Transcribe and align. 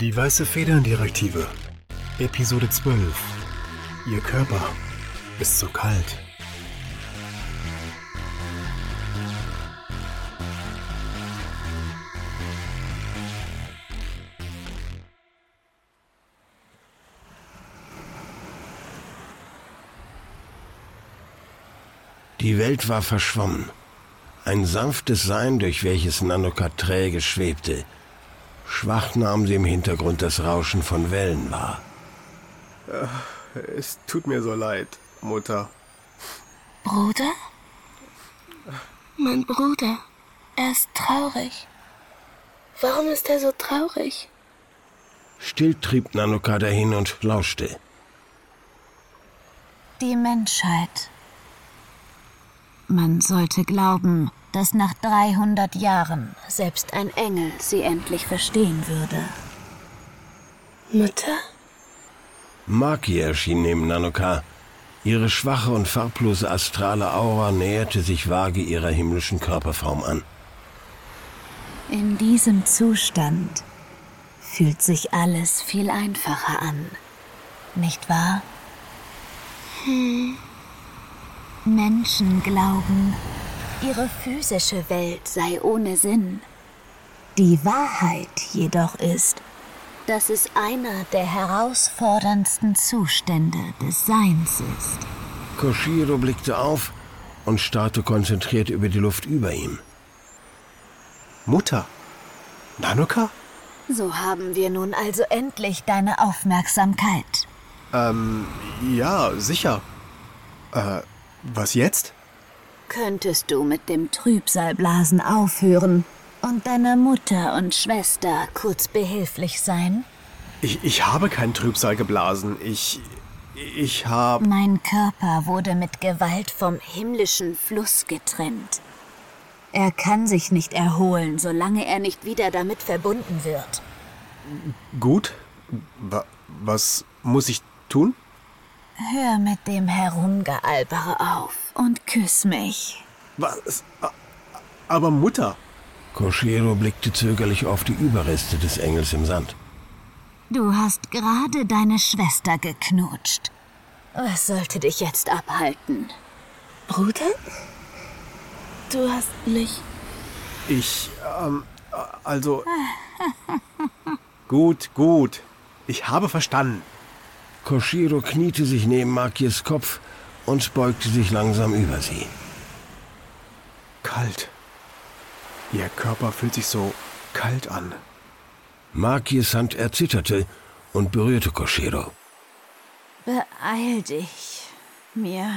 Die 0.00 0.14
Weiße 0.14 0.46
Federn-Direktive. 0.46 1.44
Episode 2.20 2.70
12. 2.70 3.02
Ihr 4.08 4.20
Körper 4.20 4.60
ist 5.40 5.58
so 5.58 5.66
kalt. 5.66 6.16
Die 22.38 22.56
Welt 22.56 22.88
war 22.88 23.02
verschwommen. 23.02 23.68
Ein 24.44 24.64
sanftes 24.64 25.24
Sein, 25.24 25.58
durch 25.58 25.82
welches 25.82 26.22
Nanoka 26.22 26.68
träge 26.68 27.20
schwebte. 27.20 27.84
Schwach 28.68 29.14
nahm 29.16 29.46
sie 29.46 29.54
im 29.54 29.64
Hintergrund 29.64 30.22
das 30.22 30.40
Rauschen 30.40 30.82
von 30.82 31.10
Wellen 31.10 31.50
wahr. 31.50 31.80
Es 33.76 33.98
tut 34.06 34.26
mir 34.26 34.42
so 34.42 34.54
leid, 34.54 34.88
Mutter. 35.20 35.68
Bruder? 36.84 37.32
Mein 39.16 39.44
Bruder. 39.44 39.98
Er 40.56 40.70
ist 40.72 40.88
traurig. 40.94 41.66
Warum 42.80 43.08
ist 43.08 43.28
er 43.28 43.40
so 43.40 43.52
traurig? 43.56 44.28
Still 45.38 45.74
trieb 45.74 46.14
Nanoka 46.14 46.58
dahin 46.58 46.94
und 46.94 47.16
lauschte. 47.22 47.78
Die 50.00 50.14
Menschheit. 50.14 51.10
Man 52.86 53.20
sollte 53.20 53.64
glauben, 53.64 54.30
dass 54.52 54.74
nach 54.74 54.94
300 54.94 55.74
Jahren 55.74 56.34
selbst 56.48 56.94
ein 56.94 57.10
Engel 57.16 57.52
sie 57.58 57.82
endlich 57.82 58.26
verstehen 58.26 58.82
würde. 58.86 59.24
Mutter? 60.92 61.38
Maki 62.66 63.20
erschien 63.20 63.62
neben 63.62 63.86
Nanoka. 63.86 64.42
Ihre 65.04 65.30
schwache 65.30 65.70
und 65.70 65.86
farblose 65.86 66.50
astrale 66.50 67.12
Aura 67.12 67.52
näherte 67.52 68.02
sich 68.02 68.28
vage 68.28 68.60
ihrer 68.60 68.90
himmlischen 68.90 69.40
Körperform 69.40 70.02
an. 70.02 70.22
In 71.90 72.18
diesem 72.18 72.66
Zustand 72.66 73.62
fühlt 74.40 74.82
sich 74.82 75.14
alles 75.14 75.62
viel 75.62 75.88
einfacher 75.88 76.60
an. 76.60 76.86
Nicht 77.74 78.08
wahr? 78.08 78.42
Menschen 81.64 82.42
glauben, 82.42 83.14
ihre 83.82 84.08
physische 84.08 84.88
Welt 84.88 85.26
sei 85.26 85.60
ohne 85.62 85.96
Sinn. 85.96 86.40
Die 87.36 87.58
Wahrheit 87.64 88.40
jedoch 88.52 88.96
ist, 88.96 89.40
dass 90.06 90.30
es 90.30 90.50
einer 90.54 91.04
der 91.12 91.24
herausforderndsten 91.24 92.74
Zustände 92.74 93.58
des 93.80 94.06
Seins 94.06 94.62
ist. 94.78 94.98
Koshiro 95.58 96.18
blickte 96.18 96.58
auf 96.58 96.92
und 97.44 97.60
starrte 97.60 98.02
konzentriert 98.02 98.70
über 98.70 98.88
die 98.88 98.98
Luft 98.98 99.26
über 99.26 99.52
ihm. 99.52 99.78
Mutter? 101.46 101.86
Nanoka? 102.78 103.30
So 103.88 104.14
haben 104.16 104.54
wir 104.54 104.70
nun 104.70 104.94
also 104.94 105.22
endlich 105.30 105.84
deine 105.84 106.20
Aufmerksamkeit. 106.20 107.46
Ähm, 107.92 108.46
ja, 108.94 109.32
sicher. 109.38 109.80
Äh, 110.72 111.00
was 111.42 111.74
jetzt? 111.74 112.12
Könntest 112.88 113.50
du 113.50 113.64
mit 113.64 113.88
dem 113.88 114.10
Trübsalblasen 114.10 115.20
aufhören 115.20 116.04
und 116.40 116.66
deiner 116.66 116.96
Mutter 116.96 117.54
und 117.56 117.74
Schwester 117.74 118.48
kurz 118.54 118.88
behilflich 118.88 119.60
sein? 119.60 120.04
Ich, 120.62 120.82
ich 120.82 121.06
habe 121.06 121.28
keinen 121.28 121.54
Trübsal 121.54 121.96
geblasen. 121.96 122.56
Ich. 122.62 123.00
Ich 123.76 124.06
habe. 124.06 124.46
Mein 124.46 124.80
Körper 124.84 125.46
wurde 125.46 125.74
mit 125.74 126.00
Gewalt 126.00 126.50
vom 126.50 126.78
himmlischen 126.80 127.56
Fluss 127.56 128.06
getrennt. 128.06 128.80
Er 129.72 129.90
kann 129.90 130.26
sich 130.26 130.52
nicht 130.52 130.72
erholen, 130.72 131.38
solange 131.38 131.84
er 131.84 131.98
nicht 131.98 132.24
wieder 132.24 132.50
damit 132.50 132.82
verbunden 132.82 133.40
wird. 133.42 133.82
Gut. 134.98 135.34
Wa 135.98 136.24
was 136.60 137.04
muss 137.22 137.48
ich 137.48 137.60
tun? 137.88 138.14
Hör 138.98 139.38
mit 139.38 139.64
dem 139.68 139.86
Herumgealbere 139.86 141.20
auf 141.20 141.54
und 141.74 142.04
küss 142.06 142.44
mich. 142.44 143.04
Was? 143.36 143.84
Aber 144.88 145.12
Mutter. 145.12 145.56
Koshiro 146.14 146.74
blickte 146.74 147.12
zögerlich 147.12 147.64
auf 147.64 147.84
die 147.84 147.92
Überreste 147.92 148.58
des 148.58 148.76
Engels 148.78 149.12
im 149.12 149.24
Sand. 149.24 149.54
Du 150.50 150.74
hast 150.74 151.12
gerade 151.12 151.64
deine 151.64 152.00
Schwester 152.00 152.58
geknutscht. 152.58 153.52
Was 154.14 154.48
sollte 154.48 154.80
dich 154.80 154.98
jetzt 154.98 155.30
abhalten? 155.30 156.08
Bruder? 156.88 157.30
Du 158.90 159.08
hast 159.08 159.30
mich. 159.46 159.80
Ich. 160.66 161.08
Ähm, 161.40 161.62
also. 162.24 162.64
gut, 164.48 164.90
gut. 164.94 165.42
Ich 165.86 166.08
habe 166.08 166.28
verstanden. 166.28 166.82
Koshiro 167.68 168.22
kniete 168.22 168.64
sich 168.64 168.86
neben 168.86 169.10
Makis 169.10 169.62
Kopf 169.62 170.00
und 170.46 170.72
beugte 170.72 171.10
sich 171.10 171.30
langsam 171.30 171.74
über 171.74 172.00
sie. 172.00 172.26
Kalt. 174.02 174.48
Ihr 175.74 175.90
Körper 175.90 176.32
fühlt 176.32 176.54
sich 176.54 176.66
so 176.66 176.94
kalt 177.34 177.68
an. 177.70 177.94
Makis 178.94 179.52
Hand 179.52 179.74
erzitterte 179.74 180.46
und 180.94 181.12
berührte 181.12 181.50
Koshiro. 181.50 182.10
Beeil 183.26 184.00
dich. 184.00 184.62
Mir 185.14 185.50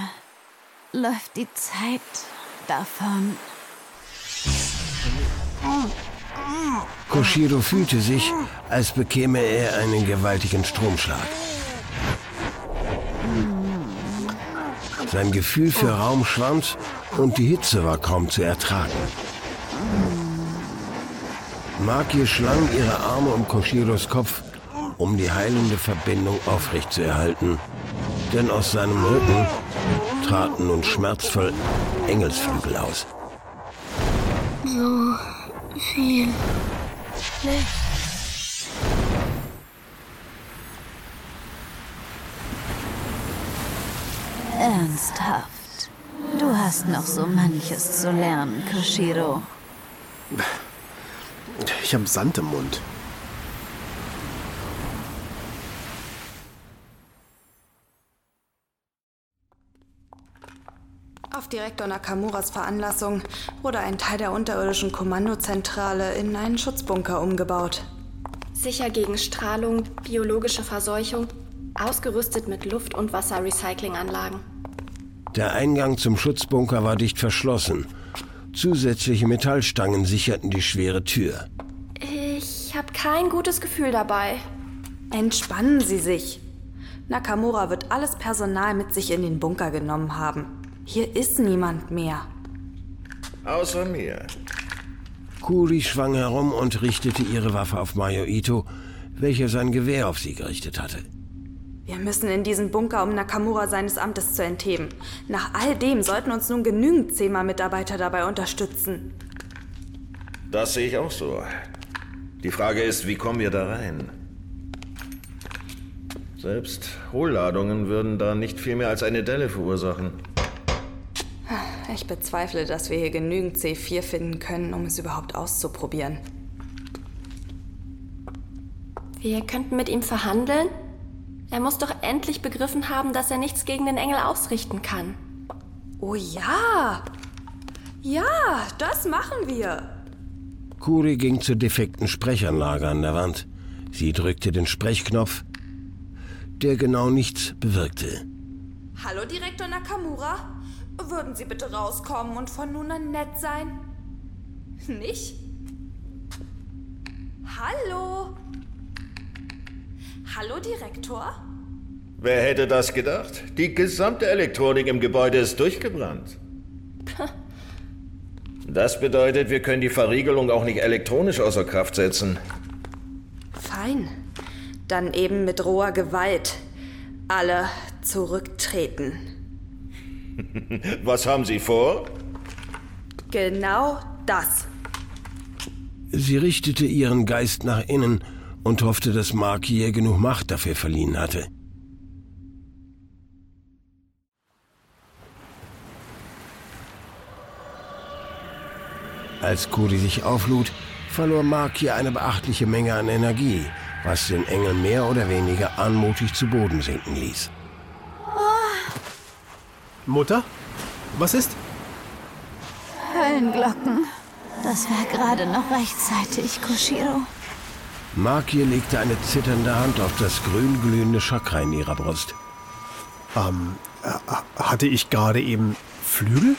läuft 0.92 1.38
die 1.38 1.48
Zeit 1.54 2.02
davon. 2.68 3.38
Koshiro 7.08 7.62
fühlte 7.62 8.02
sich, 8.02 8.34
als 8.68 8.92
bekäme 8.92 9.40
er 9.40 9.78
einen 9.78 10.06
gewaltigen 10.06 10.66
Stromschlag. 10.66 11.30
Sein 15.12 15.32
Gefühl 15.34 15.72
für 15.72 15.92
Raum 15.92 16.24
schwand 16.24 16.78
und 17.18 17.38
die 17.38 17.48
Hitze 17.48 17.84
war 17.84 17.98
kaum 17.98 18.30
zu 18.30 18.44
ertragen. 18.44 18.94
Maki 21.86 22.26
schlang 22.26 22.70
ihre 22.78 22.98
Arme 22.98 23.32
um 23.32 23.46
Koshiros 23.46 24.08
Kopf, 24.08 24.42
um 24.98 25.18
die 25.18 25.30
heilende 25.30 25.78
Verbindung 25.78 26.40
aufrechtzuerhalten. 26.46 27.60
Denn 28.32 28.50
aus 28.50 28.72
seinem 28.72 29.04
Rücken 29.04 29.48
traten 30.26 30.68
nun 30.68 30.82
schmerzvoll 30.82 31.52
Engelsflügel 32.08 32.78
aus. 32.78 33.06
So 34.64 35.16
viel 35.78 36.30
Licht. 37.44 37.92
Ernsthaft. 44.62 45.90
Du 46.38 46.56
hast 46.72 46.88
noch 46.88 47.06
so 47.06 47.26
manches 47.26 48.00
zu 48.00 48.12
lernen, 48.14 48.64
Koshiro. 48.72 49.42
Ich 51.84 51.94
habe 51.94 52.08
Sand 52.08 52.38
im 52.38 52.46
Mund. 52.46 52.80
Auf 61.36 61.50
Direktor 61.50 61.88
Nakamuras 61.88 62.52
Veranlassung 62.52 63.22
wurde 63.62 63.80
ein 63.80 63.98
Teil 63.98 64.20
der 64.20 64.31
unterirdischen 64.31 64.94
Kommandozentrale 64.94 66.14
in 66.14 66.38
einen 66.38 66.58
Schutzbunker 66.58 67.22
umgebaut. 67.22 67.84
Sicher 68.54 68.90
gegen 68.90 69.18
Strahlung, 69.18 69.84
biologische 70.06 70.63
Verseuchung, 70.63 71.28
ausgerüstet 71.78 72.48
mit 72.48 72.63
Luft- 72.63 72.94
und 72.94 73.12
Wasserrecyclinganlagen. 73.12 74.40
Der 75.36 75.54
Eingang 75.54 75.98
zum 75.98 76.18
Schutzbunker 76.18 76.83
war 76.83 76.98
dicht 76.98 77.18
verschlossen. 77.18 77.86
Zusätzliche 78.54 79.28
Metallstangen 79.28 80.04
sicherten 80.06 80.50
die 80.50 80.62
schwere 80.62 81.06
Tür. 81.06 81.48
Ich 82.00 82.75
habe 82.75 82.92
kein 82.92 83.30
gutes 83.30 83.62
Gefühl 83.62 83.92
dabei. 83.92 84.36
Entspannen 85.12 85.80
Sie 85.80 86.00
sich. 86.00 86.42
Nakamura 87.07 87.69
wird 87.69 87.92
alles 87.92 88.16
Personal 88.16 88.74
mit 88.74 88.94
sich 88.94 89.12
in 89.12 89.22
den 89.22 89.39
Bunker 89.39 89.72
genommen 89.72 90.18
haben. 90.18 90.45
Hier 90.83 91.16
ist 91.16 91.39
niemand 91.39 91.92
mehr. 91.92 92.25
Außer 93.45 93.86
mir. 93.86 94.25
Kuri 95.42 95.81
schwang 95.81 96.13
herum 96.13 96.51
und 96.51 96.81
richtete 96.81 97.24
ihre 97.24 97.54
Waffe 97.54 97.80
auf 97.80 97.95
Mayo 97.95 98.25
Ito, 98.25 98.66
welcher 99.16 99.48
sein 99.48 99.72
Gewehr 99.72 100.07
auf 100.07 100.19
sie 100.19 100.36
gerichtet 100.36 100.81
hatte. 100.81 101.00
Wir 101.92 102.00
müssen 102.00 102.30
in 102.30 102.46
diesen 102.46 102.72
Bunker, 102.72 103.04
um 103.04 103.14
Nakamura 103.14 103.68
seines 103.68 103.98
Amtes 103.98 104.34
zu 104.34 104.46
entheben. 104.46 104.88
Nach 105.28 105.54
all 105.54 105.76
dem 105.76 106.04
sollten 106.04 106.32
uns 106.32 106.48
nun 106.48 106.64
genügend 106.64 107.14
CEMA-Mitarbeiter 107.14 107.98
dabei 107.98 108.26
unterstützen. 108.26 109.14
Das 110.50 110.74
sehe 110.74 110.88
ich 110.88 110.98
auch 110.98 111.12
so. 111.12 111.44
Die 112.46 112.50
Frage 112.50 112.82
ist, 112.82 113.08
wie 113.08 113.16
kommen 113.16 113.40
wir 113.40 113.50
da 113.50 113.66
rein? 113.66 114.10
Selbst 116.38 116.92
Hohlladungen 117.12 117.90
würden 117.90 118.18
da 118.18 118.36
nicht 118.36 118.58
viel 118.58 118.78
mehr 118.78 118.88
als 118.88 119.04
eine 119.04 119.26
Delle 119.26 119.50
verursachen. 119.50 120.14
Ich 121.94 122.08
bezweifle, 122.08 122.64
dass 122.64 122.90
wir 122.90 123.00
hier 123.00 123.12
genügend 123.12 123.58
C4 123.58 124.02
finden 124.02 124.40
können, 124.40 124.74
um 124.74 124.86
es 124.86 124.98
überhaupt 124.98 125.36
auszuprobieren. 125.36 126.20
Wir 129.20 129.42
könnten 129.42 129.76
mit 129.76 129.90
ihm 129.90 130.02
verhandeln. 130.02 130.70
Er 131.51 131.59
muss 131.59 131.77
doch 131.77 131.94
endlich 132.01 132.42
begriffen 132.42 132.88
haben, 132.88 133.12
dass 133.12 133.30
er 133.30 133.38
nichts 133.38 133.65
gegen 133.65 133.86
den 133.86 133.98
Engel 133.98 134.15
ausrichten 134.15 134.81
kann. 134.81 135.15
Oh 136.00 136.15
ja! 136.15 137.03
Ja, 138.01 138.68
das 138.77 139.06
machen 139.06 139.48
wir. 139.48 140.03
Kuri 140.80 141.18
ging 141.18 141.42
zur 141.42 141.57
defekten 141.57 142.07
Sprechanlage 142.07 142.88
an 142.88 143.01
der 143.01 143.13
Wand. 143.13 143.48
Sie 143.92 144.13
drückte 144.13 144.51
den 144.51 144.65
Sprechknopf, 144.65 145.44
der 146.48 146.77
genau 146.77 147.09
nichts 147.09 147.54
bewirkte. 147.59 148.25
Hallo, 149.04 149.25
Direktor 149.25 149.68
Nakamura. 149.68 150.56
Würden 151.09 151.36
Sie 151.36 151.45
bitte 151.45 151.71
rauskommen 151.71 152.38
und 152.38 152.50
von 152.50 152.71
nun 152.71 152.92
an 152.92 153.12
nett 153.12 153.38
sein? 153.39 153.80
Nicht? 154.88 155.36
Hallo? 157.45 158.36
Hallo, 160.33 160.60
Direktor? 160.60 161.36
Wer 162.18 162.42
hätte 162.42 162.66
das 162.66 162.94
gedacht? 162.94 163.44
Die 163.57 163.75
gesamte 163.75 164.30
Elektronik 164.30 164.88
im 164.88 165.01
Gebäude 165.01 165.39
ist 165.39 165.60
durchgebrannt. 165.60 166.38
Das 168.68 169.01
bedeutet, 169.01 169.50
wir 169.50 169.62
können 169.62 169.81
die 169.81 169.89
Verriegelung 169.89 170.50
auch 170.50 170.63
nicht 170.63 170.81
elektronisch 170.81 171.42
außer 171.42 171.66
Kraft 171.66 171.95
setzen. 171.95 172.38
Fein. 173.51 174.07
Dann 174.88 175.13
eben 175.13 175.44
mit 175.44 175.66
roher 175.66 175.92
Gewalt. 175.92 176.56
Alle 177.28 177.66
zurücktreten. 178.01 179.13
Was 181.04 181.25
haben 181.25 181.44
Sie 181.44 181.60
vor? 181.60 182.06
Genau 183.31 184.00
das. 184.25 184.68
Sie 186.12 186.38
richtete 186.38 186.86
ihren 186.86 187.25
Geist 187.25 187.66
nach 187.66 187.86
innen 187.89 188.24
und 188.63 188.81
hoffte, 188.84 189.12
dass 189.12 189.34
Mark 189.34 189.69
ihr 189.69 189.92
genug 189.92 190.19
Macht 190.19 190.52
dafür 190.52 190.75
verliehen 190.75 191.18
hatte. 191.18 191.48
Als 199.42 199.69
Cody 199.72 199.98
sich 199.98 200.24
auflud, 200.24 200.72
verlor 201.10 201.42
Mark 201.44 201.78
hier 201.78 201.96
eine 201.96 202.12
beachtliche 202.12 202.68
Menge 202.68 202.94
an 202.94 203.10
Energie, 203.10 203.66
was 204.04 204.28
den 204.28 204.48
Engel 204.48 204.75
mehr 204.75 205.06
oder 205.10 205.28
weniger 205.30 205.80
anmutig 205.80 206.34
zu 206.34 206.46
Boden 206.48 206.81
sinken 206.81 207.16
ließ. 207.16 207.50
Mutter? 210.06 210.44
Was 211.18 211.34
ist? 211.34 211.56
Höllenglocken. 213.14 214.06
Das 214.64 214.88
war 214.90 215.06
gerade 215.12 215.48
noch 215.48 215.72
rechtzeitig, 215.72 216.62
Koshiro. 216.62 217.22
Maki 218.16 218.63
legte 218.63 219.00
eine 219.00 219.19
zitternde 219.22 219.74
Hand 219.74 220.00
auf 220.02 220.12
das 220.19 220.44
grün-glühende 220.44 221.19
Chakra 221.19 221.62
in 221.62 221.74
ihrer 221.74 221.96
Brust. 221.96 222.36
Ähm, 223.36 223.75
äh, 224.04 224.62
hatte 224.62 224.86
ich 224.86 225.10
gerade 225.10 225.42
eben 225.42 225.78
Flügel? 226.06 226.56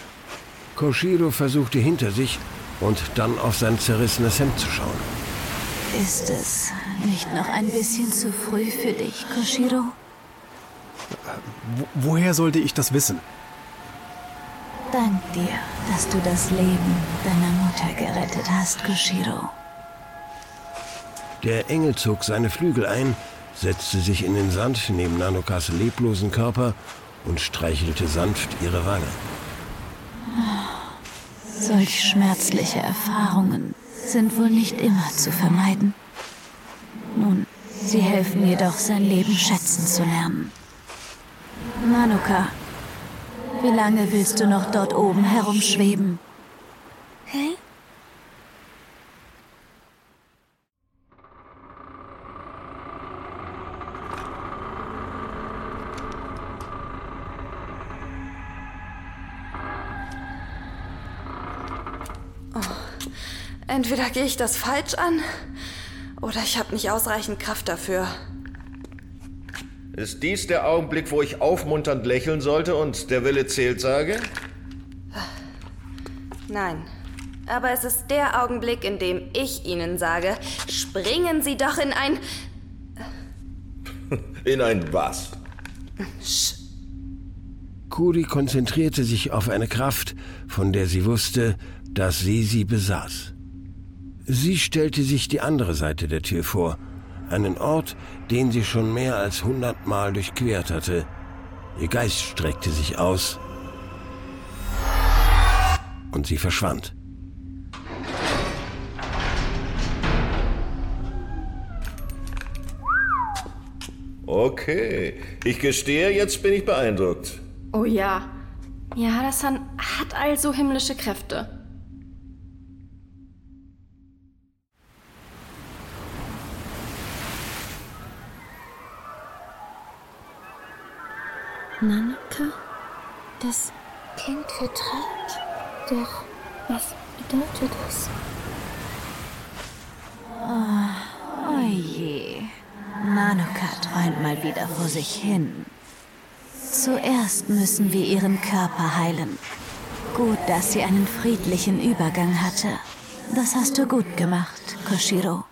Koshiro 0.77 1.31
versuchte 1.31 1.79
hinter 1.79 2.11
sich 2.11 2.39
und 2.81 2.99
dann 3.17 3.39
auf 3.39 3.57
sein 3.59 3.79
zerrissenes 3.79 4.41
Hemd 4.41 4.59
zu 4.59 4.71
schauen. 4.71 4.89
Ist 6.01 6.31
es 6.31 6.73
nicht 7.05 7.33
noch 7.35 7.49
ein 7.49 7.69
bisschen 7.69 8.11
zu 8.11 8.33
früh 8.33 8.71
für 8.71 8.93
dich, 8.93 9.27
Koshiro? 9.35 9.85
Wo, 11.77 11.87
woher 11.95 12.33
sollte 12.33 12.59
ich 12.61 12.73
das 12.73 12.95
wissen? 12.95 13.21
Dank 14.91 15.21
dir, 15.35 15.59
dass 15.91 16.09
du 16.09 16.19
das 16.25 16.51
Leben 16.51 16.97
deiner 17.25 17.53
Mutter 17.63 17.93
gerettet 17.95 18.51
hast, 18.51 18.83
Koshiro. 18.85 19.51
Der 21.45 21.69
Engel 21.71 21.97
zog 21.97 22.23
seine 22.23 22.51
Flügel 22.51 22.87
ein, 22.87 23.17
setzte 23.55 23.99
sich 23.99 24.25
in 24.25 24.35
den 24.35 24.51
Sand 24.51 24.91
neben 24.91 25.19
Nanokas 25.19 25.69
leblosen 25.69 26.31
Körper 26.31 26.75
und 27.25 27.41
streichelte 27.41 28.07
sanft 28.07 28.49
ihre 28.63 28.87
Wange. 28.87 29.07
Solch 31.59 32.01
schmerzliche 32.01 32.79
Erfahrungen 32.79 33.75
sind 34.07 34.37
wohl 34.37 34.51
nicht 34.51 34.81
immer 34.81 35.09
zu 35.17 35.33
vermeiden. 35.33 35.95
Nun, 37.17 37.47
sie 37.85 38.01
helfen 38.01 38.47
jedoch, 38.47 38.75
sein 38.75 39.03
Leben 39.03 39.35
schätzen 39.35 39.87
zu 39.87 40.03
lernen. 40.05 40.53
Nanoka, 41.91 42.49
wie 43.63 43.75
lange 43.75 44.11
willst 44.13 44.41
du 44.41 44.47
noch 44.47 44.71
dort 44.71 44.95
oben 44.95 45.25
herumschweben? 45.25 46.19
Hä? 47.27 47.57
Entweder 63.75 64.11
gehe 64.11 64.25
ich 64.25 64.37
das 64.37 64.59
falsch 64.59 64.93
an 64.95 65.21
oder 66.21 66.41
ich 66.45 66.59
habe 66.59 66.75
nicht 66.75 66.91
ausreichend 66.91 67.41
Kraft 67.41 67.69
dafür. 67.69 68.07
Ist 69.97 70.23
dies 70.23 70.47
der 70.47 70.69
Augenblick, 70.69 71.11
wo 71.11 71.23
ich 71.23 71.41
aufmunternd 71.41 72.05
lächeln 72.05 72.43
sollte 72.43 72.77
und 72.77 73.11
der 73.11 73.25
Wille 73.25 73.47
zählt 73.47 73.81
sage? 73.81 74.21
Nein. 76.49 76.83
Aber 77.47 77.71
es 77.71 77.85
ist 77.85 78.09
der 78.11 78.43
Augenblick, 78.43 78.85
in 78.85 78.99
dem 78.99 79.31
ich 79.33 79.65
Ihnen 79.65 79.97
sage, 79.97 80.37
springen 80.69 81.41
Sie 81.41 81.57
doch 81.57 81.79
in 81.79 81.95
ein... 81.95 82.19
In 84.45 84.61
ein 84.61 84.93
was? 84.93 85.31
Kuri 87.89 88.25
konzentrierte 88.25 89.05
sich 89.05 89.31
auf 89.31 89.49
eine 89.49 89.67
Kraft, 89.67 90.15
von 90.47 90.75
der 90.75 90.87
sie 90.87 91.07
wusste, 91.07 91.57
dass 91.89 92.19
sie 92.19 92.43
sie 92.43 92.65
besaß. 92.65 93.33
Sie 94.25 94.57
stellte 94.57 95.03
sich 95.03 95.27
die 95.27 95.41
andere 95.41 95.75
Seite 95.75 96.07
der 96.07 96.23
Tür 96.23 96.45
vor, 96.45 96.79
einen 97.29 97.59
Ort, 97.59 97.97
den 98.31 98.53
sie 98.53 98.65
schon 98.65 98.95
mehr 98.95 99.17
als 99.17 99.43
hundertmal 99.43 100.13
durchquert 100.13 100.71
hatte. 100.71 101.07
Ihr 101.81 101.89
Geist 101.89 102.21
streckte 102.21 102.71
sich 102.71 102.99
aus 102.99 103.41
und 106.13 106.27
sie 106.27 106.39
verschwand. 106.39 106.95
Okay, 114.25 115.15
ich 115.45 115.59
gestehe, 115.59 116.11
jetzt 116.11 116.43
bin 116.43 116.53
ich 116.53 116.65
beeindruckt. 116.65 117.41
Oh 117.73 117.85
ja. 117.85 118.29
Ja, 118.95 119.11
Hadasan 119.17 119.61
hat 119.79 120.15
also 120.15 120.53
himmlische 120.53 120.95
Kräfte. 120.95 121.62
Nanoka? 131.83 132.45
Das 133.41 133.73
klingt 134.17 134.49
vertraut. 134.53 135.41
Doch 135.91 136.23
was 136.69 136.95
bedeutet 137.19 137.77
das? 137.85 138.09
Oh 140.41 141.61
je. 141.69 142.43
Nanoka 143.05 143.67
träumt 143.83 144.23
mal 144.23 144.41
wieder 144.45 144.69
vor 144.69 144.87
sich 144.87 145.13
hin. 145.13 145.67
Zuerst 146.71 147.49
müssen 147.49 147.93
wir 147.93 148.05
ihren 148.05 148.41
Körper 148.41 148.97
heilen. 148.97 149.37
Gut, 150.17 150.39
dass 150.47 150.73
sie 150.73 150.85
einen 150.85 151.09
friedlichen 151.09 151.83
Übergang 151.83 152.41
hatte. 152.41 152.69
Das 153.35 153.57
hast 153.57 153.77
du 153.79 153.87
gut 153.87 154.17
gemacht, 154.17 154.77
Koshiro. 154.89 155.45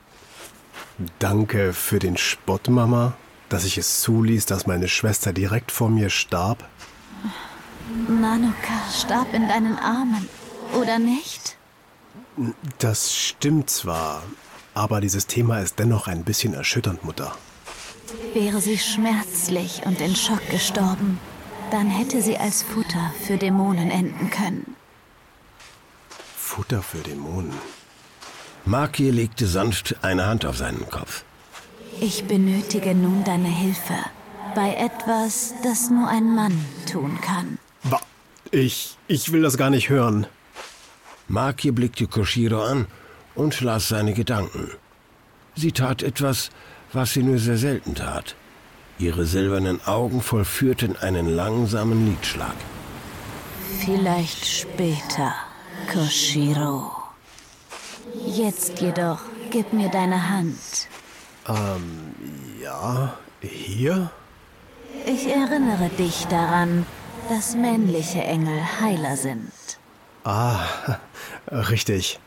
Danke 1.18 1.72
für 1.72 1.98
den 1.98 2.16
Spott, 2.16 2.68
Mama, 2.68 3.14
dass 3.50 3.64
ich 3.64 3.76
es 3.76 4.00
zuließ, 4.00 4.46
dass 4.46 4.66
meine 4.66 4.88
Schwester 4.88 5.34
direkt 5.34 5.72
vor 5.72 5.90
mir 5.90 6.08
starb. 6.08 6.66
Nanoka 8.08 8.78
starb 8.98 9.34
in 9.34 9.48
deinen 9.48 9.78
Armen, 9.78 10.28
oder 10.80 10.98
nicht? 10.98 11.56
Das 12.78 13.12
stimmt 13.14 13.68
zwar, 13.68 14.22
aber 14.72 15.00
dieses 15.00 15.26
Thema 15.26 15.60
ist 15.60 15.78
dennoch 15.78 16.06
ein 16.06 16.24
bisschen 16.24 16.54
erschütternd, 16.54 17.04
Mutter. 17.04 17.36
Wäre 18.32 18.60
sie 18.60 18.78
schmerzlich 18.78 19.82
und 19.84 20.00
in 20.00 20.14
Schock 20.14 20.48
gestorben, 20.50 21.18
dann 21.72 21.90
hätte 21.90 22.22
sie 22.22 22.38
als 22.38 22.62
Futter 22.62 23.12
für 23.26 23.36
Dämonen 23.36 23.90
enden 23.90 24.30
können. 24.30 24.76
Futter 26.36 26.82
für 26.82 26.98
Dämonen. 26.98 27.52
Maki 28.64 29.10
legte 29.10 29.46
sanft 29.46 29.96
eine 30.02 30.26
Hand 30.26 30.44
auf 30.44 30.56
seinen 30.56 30.88
Kopf. 30.88 31.24
Ich 32.02 32.24
benötige 32.24 32.94
nun 32.94 33.24
deine 33.24 33.48
Hilfe, 33.48 33.98
Bei 34.54 34.74
etwas, 34.74 35.54
das 35.62 35.90
nur 35.90 36.08
ein 36.08 36.34
Mann 36.34 36.64
tun 36.90 37.18
kann. 37.20 37.58
Wa 37.82 38.00
ich, 38.50 38.96
ich 39.06 39.32
will 39.32 39.42
das 39.42 39.56
gar 39.58 39.70
nicht 39.70 39.90
hören. 39.90 40.26
Maki 41.28 41.70
blickte 41.70 42.06
Koshiro 42.06 42.62
an 42.64 42.86
und 43.34 43.60
las 43.60 43.88
seine 43.88 44.14
Gedanken. 44.14 44.70
Sie 45.54 45.72
tat 45.72 46.02
etwas, 46.02 46.50
was 46.92 47.12
sie 47.12 47.22
nur 47.22 47.38
sehr 47.38 47.58
selten 47.58 47.94
tat. 47.94 48.34
Ihre 48.98 49.24
silbernen 49.26 49.80
Augen 49.86 50.20
vollführten 50.22 50.96
einen 50.96 51.28
langsamen 51.28 52.06
Liedschlag. 52.06 52.56
Vielleicht 53.84 54.46
später, 54.46 55.32
Koshiro. 55.92 56.90
Jetzt 58.26 58.80
jedoch, 58.80 59.20
gib 59.50 59.72
mir 59.72 59.90
deine 59.90 60.30
Hand. 60.30 60.89
Ähm, 61.50 62.14
ja, 62.62 63.14
hier? 63.40 64.10
Ich 65.06 65.26
erinnere 65.26 65.88
dich 65.98 66.26
daran, 66.26 66.86
dass 67.28 67.56
männliche 67.56 68.22
Engel 68.22 68.60
Heiler 68.80 69.16
sind. 69.16 69.50
Ah, 70.24 70.60
richtig. 71.50 72.20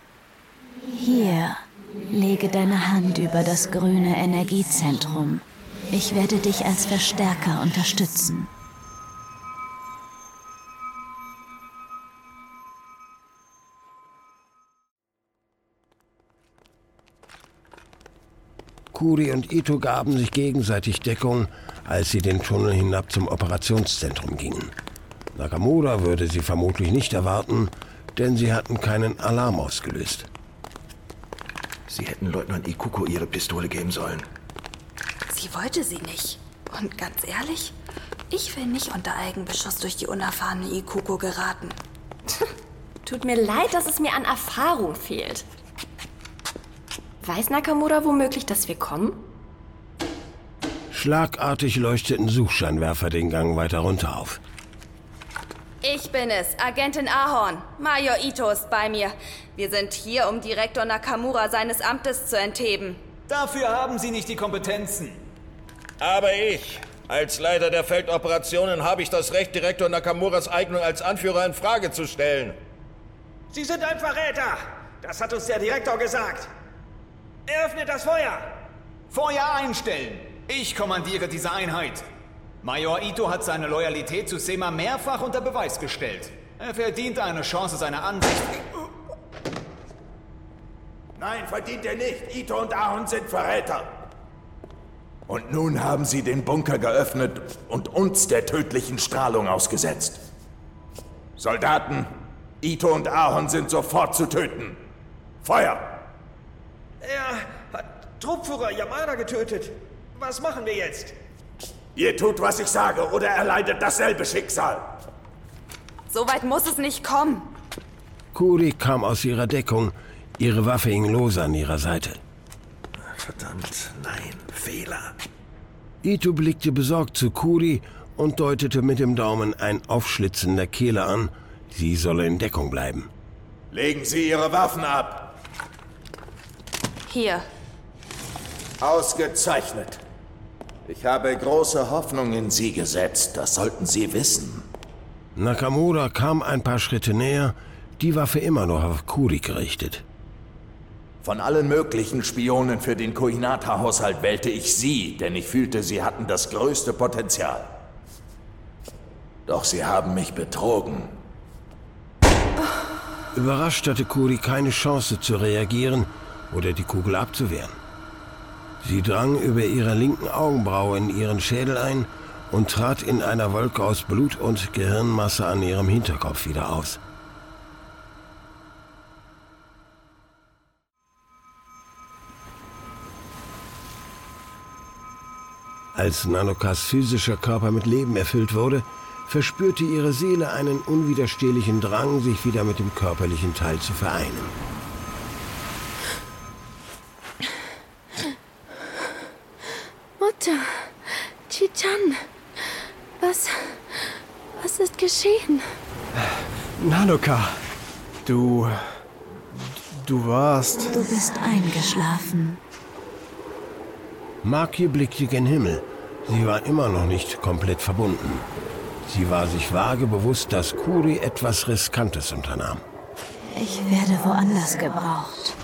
Hier, 0.97 1.55
lege 2.09 2.49
deine 2.49 2.91
Hand 2.91 3.17
über 3.17 3.43
das 3.43 3.71
grüne 3.71 4.17
Energiezentrum. 4.17 5.39
Ich 5.91 6.15
werde 6.15 6.37
dich 6.37 6.65
als 6.65 6.85
Verstärker 6.85 7.61
unterstützen. 7.61 8.47
Kuri 19.03 19.33
und 19.33 19.51
Ito 19.51 19.79
gaben 19.79 20.17
sich 20.17 20.31
gegenseitig 20.31 21.01
Deckung, 21.01 21.49
als 21.83 22.11
sie 22.11 22.21
den 22.21 22.41
Tunnel 22.41 22.71
hinab 22.71 23.11
zum 23.11 23.27
Operationszentrum 23.27 24.37
gingen. 24.37 24.71
Nakamura 25.37 26.05
würde 26.05 26.25
sie 26.29 26.39
vermutlich 26.39 26.89
nicht 26.89 27.11
erwarten, 27.11 27.67
denn 28.17 28.37
sie 28.37 28.53
hatten 28.53 28.79
keinen 28.79 29.19
Alarm 29.19 29.59
ausgelöst. 29.59 30.23
Sie 31.85 32.05
hätten 32.05 32.27
Leutnant 32.27 32.65
Ikuko 32.65 33.05
ihre 33.05 33.27
Pistole 33.27 33.67
geben 33.67 33.91
sollen. 33.91 34.23
Sie 35.35 35.53
wollte 35.53 35.83
sie 35.83 35.99
nicht. 36.07 36.39
Und 36.79 36.97
ganz 36.97 37.27
ehrlich, 37.27 37.73
ich 38.29 38.55
will 38.55 38.67
nicht 38.67 38.95
unter 38.95 39.17
Eigenbeschuss 39.17 39.79
durch 39.79 39.97
die 39.97 40.07
unerfahrene 40.07 40.71
Ikuko 40.77 41.17
geraten. 41.17 41.67
Tut 43.03 43.25
mir 43.25 43.35
leid, 43.35 43.73
dass 43.73 43.85
es 43.85 43.99
mir 43.99 44.13
an 44.13 44.23
Erfahrung 44.23 44.95
fehlt. 44.95 45.43
Weiß 47.25 47.49
Nakamura 47.49 48.03
womöglich, 48.03 48.45
dass 48.45 48.67
wir 48.67 48.75
kommen? 48.75 49.13
Schlagartig 50.91 51.77
leuchteten 51.77 52.27
Suchscheinwerfer 52.27 53.09
den 53.09 53.29
Gang 53.29 53.55
weiter 53.55 53.79
runter 53.79 54.17
auf. 54.17 54.41
Ich 55.81 56.11
bin 56.11 56.29
es, 56.29 56.47
Agentin 56.59 57.07
Ahorn. 57.07 57.61
Major 57.79 58.17
Ito 58.21 58.49
ist 58.49 58.69
bei 58.69 58.89
mir. 58.89 59.11
Wir 59.55 59.69
sind 59.69 59.93
hier, 59.93 60.27
um 60.27 60.41
Direktor 60.41 60.83
Nakamura 60.83 61.47
seines 61.47 61.79
Amtes 61.81 62.27
zu 62.27 62.37
entheben. 62.37 62.97
Dafür 63.29 63.69
haben 63.69 63.99
Sie 63.99 64.11
nicht 64.11 64.27
die 64.27 64.35
Kompetenzen. 64.35 65.11
Aber 65.99 66.33
ich, 66.33 66.81
als 67.07 67.39
Leiter 67.39 67.69
der 67.69 67.85
Feldoperationen, 67.85 68.83
habe 68.83 69.01
ich 69.01 69.09
das 69.09 69.31
Recht, 69.31 69.55
Direktor 69.55 69.87
Nakamuras 69.87 70.49
Eignung 70.49 70.81
als 70.81 71.01
Anführer 71.01 71.45
in 71.45 71.53
Frage 71.53 71.91
zu 71.91 72.05
stellen. 72.05 72.53
Sie 73.51 73.63
sind 73.63 73.81
ein 73.81 73.99
Verräter! 73.99 74.57
Das 75.01 75.21
hat 75.21 75.33
uns 75.33 75.45
der 75.45 75.59
Direktor 75.59 75.97
gesagt. 75.97 76.47
Eröffnet 77.45 77.89
das 77.89 78.03
Feuer! 78.03 78.39
Feuer 79.09 79.53
einstellen! 79.55 80.19
Ich 80.47 80.75
kommandiere 80.75 81.27
diese 81.27 81.51
Einheit. 81.51 82.03
Major 82.61 83.01
Ito 83.01 83.29
hat 83.29 83.43
seine 83.43 83.67
Loyalität 83.67 84.29
zu 84.29 84.39
Sema 84.39 84.71
mehrfach 84.71 85.21
unter 85.21 85.41
Beweis 85.41 85.79
gestellt. 85.79 86.29
Er 86.59 86.73
verdient 86.73 87.19
eine 87.19 87.41
Chance, 87.41 87.75
seine 87.77 88.01
Ansicht. 88.01 88.41
Nein, 91.19 91.47
verdient 91.47 91.85
er 91.85 91.95
nicht. 91.95 92.35
Ito 92.35 92.61
und 92.61 92.73
Ahon 92.73 93.07
sind 93.07 93.29
Verräter. 93.29 93.83
Und 95.27 95.51
nun 95.51 95.83
haben 95.83 96.05
sie 96.05 96.21
den 96.21 96.43
Bunker 96.43 96.77
geöffnet 96.77 97.41
und 97.69 97.89
uns 97.89 98.27
der 98.27 98.45
tödlichen 98.45 98.99
Strahlung 98.99 99.47
ausgesetzt. 99.47 100.19
Soldaten, 101.35 102.05
Ito 102.61 102.93
und 102.93 103.07
Ahon 103.07 103.49
sind 103.49 103.69
sofort 103.69 104.15
zu 104.15 104.27
töten. 104.27 104.77
Feuer! 105.41 105.92
Er 107.03 107.77
hat 107.77 107.85
Truppführer 108.19 108.71
Yamada 108.71 109.15
getötet. 109.15 109.71
Was 110.19 110.41
machen 110.41 110.65
wir 110.65 110.75
jetzt? 110.75 111.13
Ihr 111.95 112.15
tut, 112.15 112.39
was 112.39 112.59
ich 112.59 112.67
sage, 112.67 113.01
oder 113.11 113.27
erleidet 113.27 113.81
dasselbe 113.81 114.25
Schicksal. 114.25 114.77
So 116.09 116.27
weit 116.27 116.43
muss 116.43 116.65
es 116.65 116.77
nicht 116.77 117.03
kommen. 117.03 117.41
Kuri 118.33 118.71
kam 118.71 119.03
aus 119.03 119.25
ihrer 119.25 119.47
Deckung. 119.47 119.91
Ihre 120.37 120.65
Waffe 120.65 120.89
hing 120.89 121.05
lose 121.09 121.41
an 121.43 121.53
ihrer 121.53 121.77
Seite. 121.77 122.11
Verdammt, 123.17 123.91
nein, 124.03 124.33
Fehler. 124.51 125.13
Ito 126.03 126.33
blickte 126.33 126.71
besorgt 126.71 127.15
zu 127.15 127.31
Kuri 127.31 127.81
und 128.17 128.39
deutete 128.39 128.81
mit 128.81 128.99
dem 128.99 129.15
Daumen 129.15 129.53
ein 129.53 129.81
Aufschlitzen 129.87 130.55
der 130.55 130.67
Kehle 130.67 131.03
an. 131.03 131.29
Sie 131.69 131.95
solle 131.95 132.25
in 132.25 132.39
Deckung 132.39 132.69
bleiben. 132.69 133.09
Legen 133.71 134.03
Sie 134.03 134.29
Ihre 134.29 134.51
Waffen 134.51 134.83
ab. 134.83 135.22
Hier. 137.13 137.41
Ausgezeichnet. 138.81 139.99
Ich 140.87 141.05
habe 141.05 141.37
große 141.37 141.91
Hoffnung 141.91 142.33
in 142.33 142.49
Sie 142.49 142.73
gesetzt, 142.73 143.37
das 143.37 143.53
sollten 143.53 143.85
Sie 143.85 144.13
wissen. 144.13 144.63
Nakamura 145.35 146.09
kam 146.09 146.41
ein 146.41 146.63
paar 146.63 146.79
Schritte 146.79 147.13
näher, 147.13 147.53
die 148.01 148.15
Waffe 148.15 148.39
immer 148.39 148.65
noch 148.65 148.83
auf 148.83 149.05
Kuri 149.05 149.37
gerichtet. 149.37 150.03
Von 151.21 151.39
allen 151.39 151.67
möglichen 151.67 152.23
Spionen 152.23 152.79
für 152.79 152.95
den 152.95 153.13
Kohinata-Haushalt 153.13 154.23
wählte 154.23 154.49
ich 154.49 154.75
Sie, 154.75 155.15
denn 155.15 155.35
ich 155.35 155.45
fühlte, 155.45 155.83
Sie 155.83 156.01
hatten 156.01 156.25
das 156.25 156.49
größte 156.49 156.93
Potenzial. 156.93 157.63
Doch 159.45 159.65
Sie 159.65 159.85
haben 159.85 160.15
mich 160.15 160.33
betrogen. 160.33 161.03
Überrascht 163.35 163.87
hatte 163.87 164.03
Kuri 164.03 164.37
keine 164.37 164.71
Chance 164.71 165.19
zu 165.19 165.35
reagieren 165.35 166.07
oder 166.55 166.73
die 166.73 166.83
Kugel 166.83 167.15
abzuwehren. 167.15 167.71
Sie 168.85 169.01
drang 169.01 169.39
über 169.39 169.63
ihre 169.63 169.93
linken 169.93 170.27
Augenbraue 170.27 170.97
in 170.97 171.09
ihren 171.09 171.39
Schädel 171.39 171.77
ein 171.77 172.05
und 172.51 172.69
trat 172.69 173.01
in 173.01 173.21
einer 173.23 173.53
Wolke 173.53 173.83
aus 173.83 174.03
Blut 174.03 174.35
und 174.39 174.73
Gehirnmasse 174.73 175.45
an 175.45 175.63
ihrem 175.63 175.87
Hinterkopf 175.87 176.45
wieder 176.45 176.71
aus. 176.71 176.99
Als 185.95 186.25
Nanokas 186.25 186.81
physischer 186.81 187.37
Körper 187.37 187.71
mit 187.71 187.85
Leben 187.85 188.17
erfüllt 188.17 188.53
wurde, 188.53 188.83
verspürte 189.27 189.83
ihre 189.83 190.11
Seele 190.11 190.51
einen 190.51 190.79
unwiderstehlichen 190.79 191.81
Drang, 191.81 192.21
sich 192.21 192.43
wieder 192.45 192.63
mit 192.63 192.79
dem 192.79 192.93
körperlichen 192.93 193.53
Teil 193.53 193.79
zu 193.79 193.93
vereinen. 193.93 194.72
Mutter, 200.43 200.59
Chichan, 201.49 202.17
was, 203.21 203.47
was 204.61 204.79
ist 204.79 204.97
geschehen? 204.97 205.61
Nanoka, 206.83 207.39
du, 208.25 208.67
du 210.05 210.27
warst... 210.27 210.93
Du 210.93 211.01
bist 211.01 211.33
eingeschlafen. 211.41 212.57
Maki 214.43 214.87
blickte 214.87 215.27
gen 215.27 215.45
Himmel. 215.45 215.81
Sie 216.27 216.45
war 216.45 216.65
immer 216.65 216.89
noch 216.89 217.05
nicht 217.05 217.41
komplett 217.41 217.81
verbunden. 217.81 218.33
Sie 219.07 219.29
war 219.29 219.47
sich 219.47 219.71
vage 219.71 220.07
bewusst, 220.07 220.51
dass 220.51 220.75
Kuri 220.75 221.19
etwas 221.19 221.69
Riskantes 221.69 222.33
unternahm. 222.33 222.79
Ich 223.55 223.79
werde 223.89 224.19
woanders 224.25 224.77
gebraucht. 224.77 225.55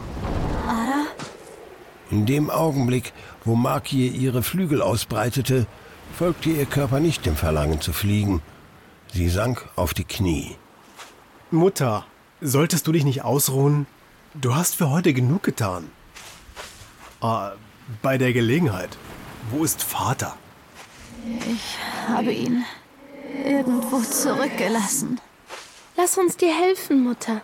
In 2.12 2.26
dem 2.26 2.50
Augenblick, 2.50 3.14
wo 3.46 3.56
Maki 3.56 4.08
ihre 4.08 4.42
Flügel 4.42 4.82
ausbreitete, 4.82 5.68
folgte 6.18 6.50
ihr 6.50 6.66
Körper 6.66 7.00
nicht 7.00 7.26
dem 7.26 7.36
Verlangen 7.36 7.82
zu 7.82 7.94
fliegen. 7.94 8.42
Sie 9.14 9.30
sank 9.30 9.68
auf 9.76 9.94
die 9.94 10.04
Knie. 10.04 10.56
Mutter, 11.52 12.06
solltest 12.42 12.88
du 12.88 12.92
dich 12.92 13.04
nicht 13.04 13.24
ausruhen? 13.24 13.88
Du 14.34 14.56
hast 14.56 14.76
für 14.76 14.90
heute 14.90 15.14
genug 15.14 15.44
getan. 15.44 15.90
Ah, 17.22 17.54
bei 18.02 18.18
der 18.18 18.34
Gelegenheit. 18.34 18.98
Wo 19.52 19.64
ist 19.64 19.84
Vater? 19.84 20.36
Ich 21.26 21.78
habe 22.08 22.32
ihn 22.32 22.64
irgendwo 23.46 24.00
zurückgelassen. 24.02 25.20
Lass 25.98 26.18
uns 26.18 26.38
dir 26.38 26.54
helfen, 26.54 27.04
Mutter. 27.04 27.42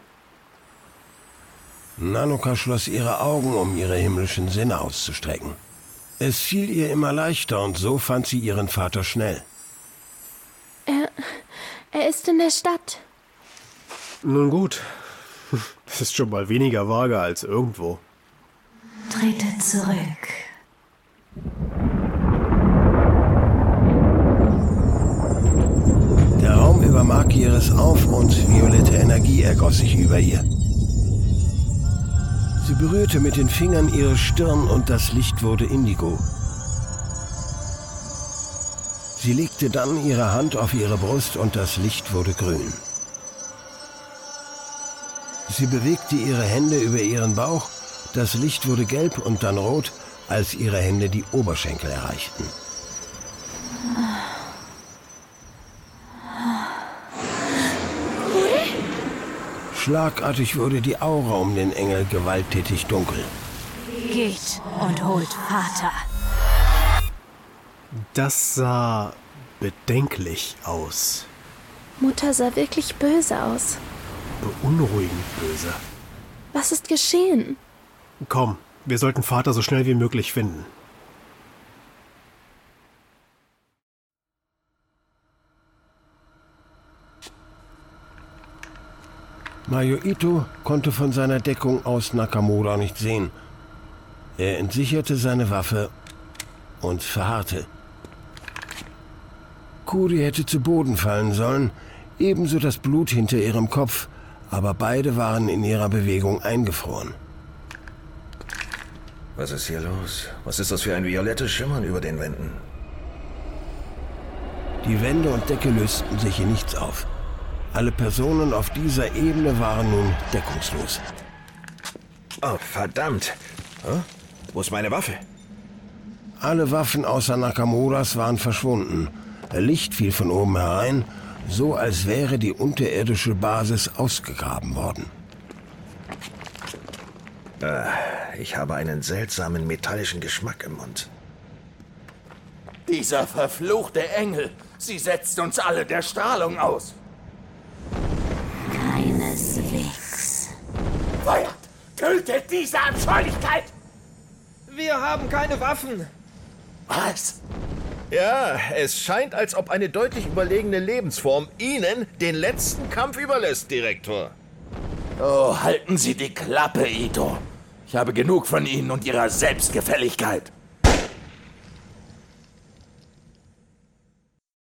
Nanoka 1.97 2.55
schloss 2.55 2.87
ihre 2.87 3.21
Augen, 3.21 3.53
um 3.53 3.77
ihre 3.77 3.95
himmlischen 3.95 4.49
Sinne 4.49 4.81
auszustrecken. 4.81 5.53
Es 6.19 6.39
fiel 6.39 6.69
ihr 6.69 6.91
immer 6.91 7.13
leichter 7.13 7.63
und 7.63 7.77
so 7.77 7.97
fand 7.97 8.27
sie 8.27 8.39
ihren 8.39 8.67
Vater 8.67 9.03
schnell. 9.03 9.41
Er, 10.85 11.09
er 11.91 12.09
ist 12.09 12.27
in 12.27 12.37
der 12.37 12.51
Stadt. 12.51 12.99
Nun 14.23 14.49
gut. 14.49 14.81
Das 15.85 16.01
ist 16.01 16.15
schon 16.15 16.29
mal 16.29 16.49
weniger 16.49 16.89
vage 16.89 17.19
als 17.19 17.43
irgendwo. 17.43 17.99
Trete 19.09 19.45
zurück. 19.59 19.95
Der 26.41 26.55
Raum 26.55 26.83
über 26.83 27.03
Markieres 27.03 27.71
auf 27.71 28.05
und 28.07 28.31
violette 28.49 28.95
Energie 28.95 29.43
ergoss 29.43 29.77
sich 29.77 29.95
über 29.95 30.19
ihr. 30.19 30.43
Sie 32.67 32.73
berührte 32.73 33.19
mit 33.19 33.37
den 33.37 33.47
Fingern 33.47 33.93
ihre 33.93 34.17
Stirn 34.17 34.67
und 34.67 34.89
das 34.89 35.13
Licht 35.13 35.43
wurde 35.43 35.65
indigo. 35.65 36.17
Sie 39.17 39.33
legte 39.33 39.69
dann 39.69 40.03
ihre 40.03 40.31
Hand 40.33 40.57
auf 40.57 40.73
ihre 40.73 40.97
Brust 40.97 41.37
und 41.37 41.55
das 41.55 41.77
Licht 41.77 42.11
wurde 42.11 42.33
grün. 42.33 42.73
Sie 45.47 45.67
bewegte 45.67 46.15
ihre 46.15 46.41
Hände 46.43 46.79
über 46.79 46.99
ihren 46.99 47.35
Bauch, 47.35 47.69
das 48.15 48.33
Licht 48.33 48.67
wurde 48.67 48.85
gelb 48.85 49.19
und 49.19 49.43
dann 49.43 49.59
rot, 49.59 49.91
als 50.27 50.55
ihre 50.55 50.79
Hände 50.79 51.09
die 51.09 51.23
Oberschenkel 51.33 51.91
erreichten. 51.91 52.45
Schlagartig 59.85 60.57
wurde 60.57 60.81
die 60.81 60.99
Aura 60.99 61.35
um 61.35 61.53
den 61.53 61.71
Engel 61.71 62.05
gewalttätig 62.05 62.87
dunkel. 62.87 63.23
Geht 64.11 64.59
und 64.81 65.03
holt 65.05 65.31
Vater. 65.47 65.91
Das 68.15 68.55
sah 68.55 69.13
bedenklich 69.59 70.55
aus. 70.63 71.27
Mutter 71.99 72.33
sah 72.33 72.55
wirklich 72.55 72.95
böse 72.95 73.39
aus. 73.43 73.77
Beunruhigend 74.41 75.39
böse. 75.39 75.71
Was 76.51 76.71
ist 76.71 76.87
geschehen? 76.87 77.55
Komm, 78.27 78.57
wir 78.85 78.97
sollten 78.97 79.21
Vater 79.21 79.53
so 79.53 79.61
schnell 79.61 79.85
wie 79.85 79.93
möglich 79.93 80.33
finden. 80.33 80.65
Mayo 89.67 89.97
Ito 90.03 90.45
konnte 90.63 90.91
von 90.91 91.11
seiner 91.11 91.39
Deckung 91.39 91.85
aus 91.87 92.13
Nakamura 92.13 92.77
nicht 92.77 92.99
sehen. 92.99 93.31
Er 94.37 94.59
entsicherte 94.59 95.15
seine 95.15 95.49
Waffe 95.49 95.89
und 96.81 97.01
verharrte. 97.01 97.65
Kuri 99.87 100.19
hätte 100.19 100.45
zu 100.45 100.59
Boden 100.59 100.97
fallen 100.97 101.33
sollen, 101.33 101.71
ebenso 102.19 102.59
das 102.59 102.77
Blut 102.77 103.09
hinter 103.09 103.37
ihrem 103.37 103.71
Kopf, 103.71 104.07
aber 104.51 104.75
beide 104.75 105.17
waren 105.17 105.49
in 105.49 105.63
ihrer 105.63 105.89
Bewegung 105.89 106.43
eingefroren. 106.43 107.15
Was 109.37 109.51
ist 109.51 109.65
hier 109.65 109.81
los? 109.81 110.27
Was 110.43 110.59
ist 110.59 110.71
das 110.71 110.83
für 110.83 110.95
ein 110.95 111.05
violettes 111.05 111.49
Schimmern 111.49 111.83
über 111.83 112.01
den 112.01 112.19
Wänden? 112.19 112.51
Die 114.87 115.01
Wände 115.01 115.29
und 115.29 115.49
Decke 115.49 115.71
lösten 115.71 116.19
sich 116.19 116.39
in 116.39 116.51
nichts 116.51 116.75
auf. 116.75 117.07
Alle 117.75 117.91
Personen 117.91 118.53
auf 118.53 118.69
dieser 118.69 119.13
Ebene 119.15 119.59
waren 119.59 119.91
nun 119.91 120.15
deckungslos. 120.31 121.01
Oh, 122.41 122.57
verdammt. 122.57 123.33
Huh? 123.83 123.99
Wo 124.53 124.61
ist 124.61 124.71
meine 124.71 124.89
Waffe? 124.91 125.15
Alle 126.39 126.71
Waffen 126.71 127.03
außer 127.03 127.35
Nakamuras 127.35 128.15
waren 128.15 128.37
verschwunden. 128.37 129.09
Licht 129.51 129.93
fiel 129.93 130.13
von 130.13 130.31
oben 130.31 130.55
herein, 130.55 131.03
so 131.49 131.75
als 131.75 132.05
wäre 132.05 132.39
die 132.39 132.53
unterirdische 132.53 133.35
Basis 133.35 133.91
ausgegraben 133.97 134.73
worden. 134.75 135.07
Äh, 137.61 137.83
ich 138.39 138.55
habe 138.55 138.75
einen 138.75 139.01
seltsamen 139.01 139.67
metallischen 139.67 140.21
Geschmack 140.21 140.63
im 140.65 140.77
Mund. 140.77 141.09
Dieser 142.87 143.27
verfluchte 143.27 144.07
Engel. 144.11 144.49
Sie 144.77 144.97
setzt 144.97 145.37
uns 145.39 145.59
alle 145.59 145.85
der 145.85 146.01
Strahlung 146.01 146.57
aus. 146.57 146.95
Feuert! 151.25 151.55
Tötet 151.97 152.51
diese 152.51 152.77
Abscheulichkeit! 152.79 153.63
Wir 154.69 154.93
haben 154.93 155.27
keine 155.27 155.59
Waffen. 155.59 156.05
Was? 156.87 157.41
Ja, 158.11 158.59
es 158.75 158.99
scheint, 158.99 159.33
als 159.33 159.55
ob 159.55 159.71
eine 159.71 159.89
deutlich 159.89 160.27
überlegene 160.27 160.77
Lebensform 160.77 161.47
Ihnen 161.57 162.05
den 162.21 162.35
letzten 162.35 162.91
Kampf 162.91 163.17
überlässt, 163.17 163.71
Direktor. 163.71 164.29
Oh, 165.19 165.57
halten 165.63 165.97
Sie 165.97 166.13
die 166.13 166.31
Klappe, 166.31 166.87
Ito. 166.87 167.39
Ich 167.87 167.95
habe 167.95 168.13
genug 168.13 168.45
von 168.45 168.67
Ihnen 168.67 168.91
und 168.91 169.03
Ihrer 169.03 169.27
Selbstgefälligkeit. 169.27 170.51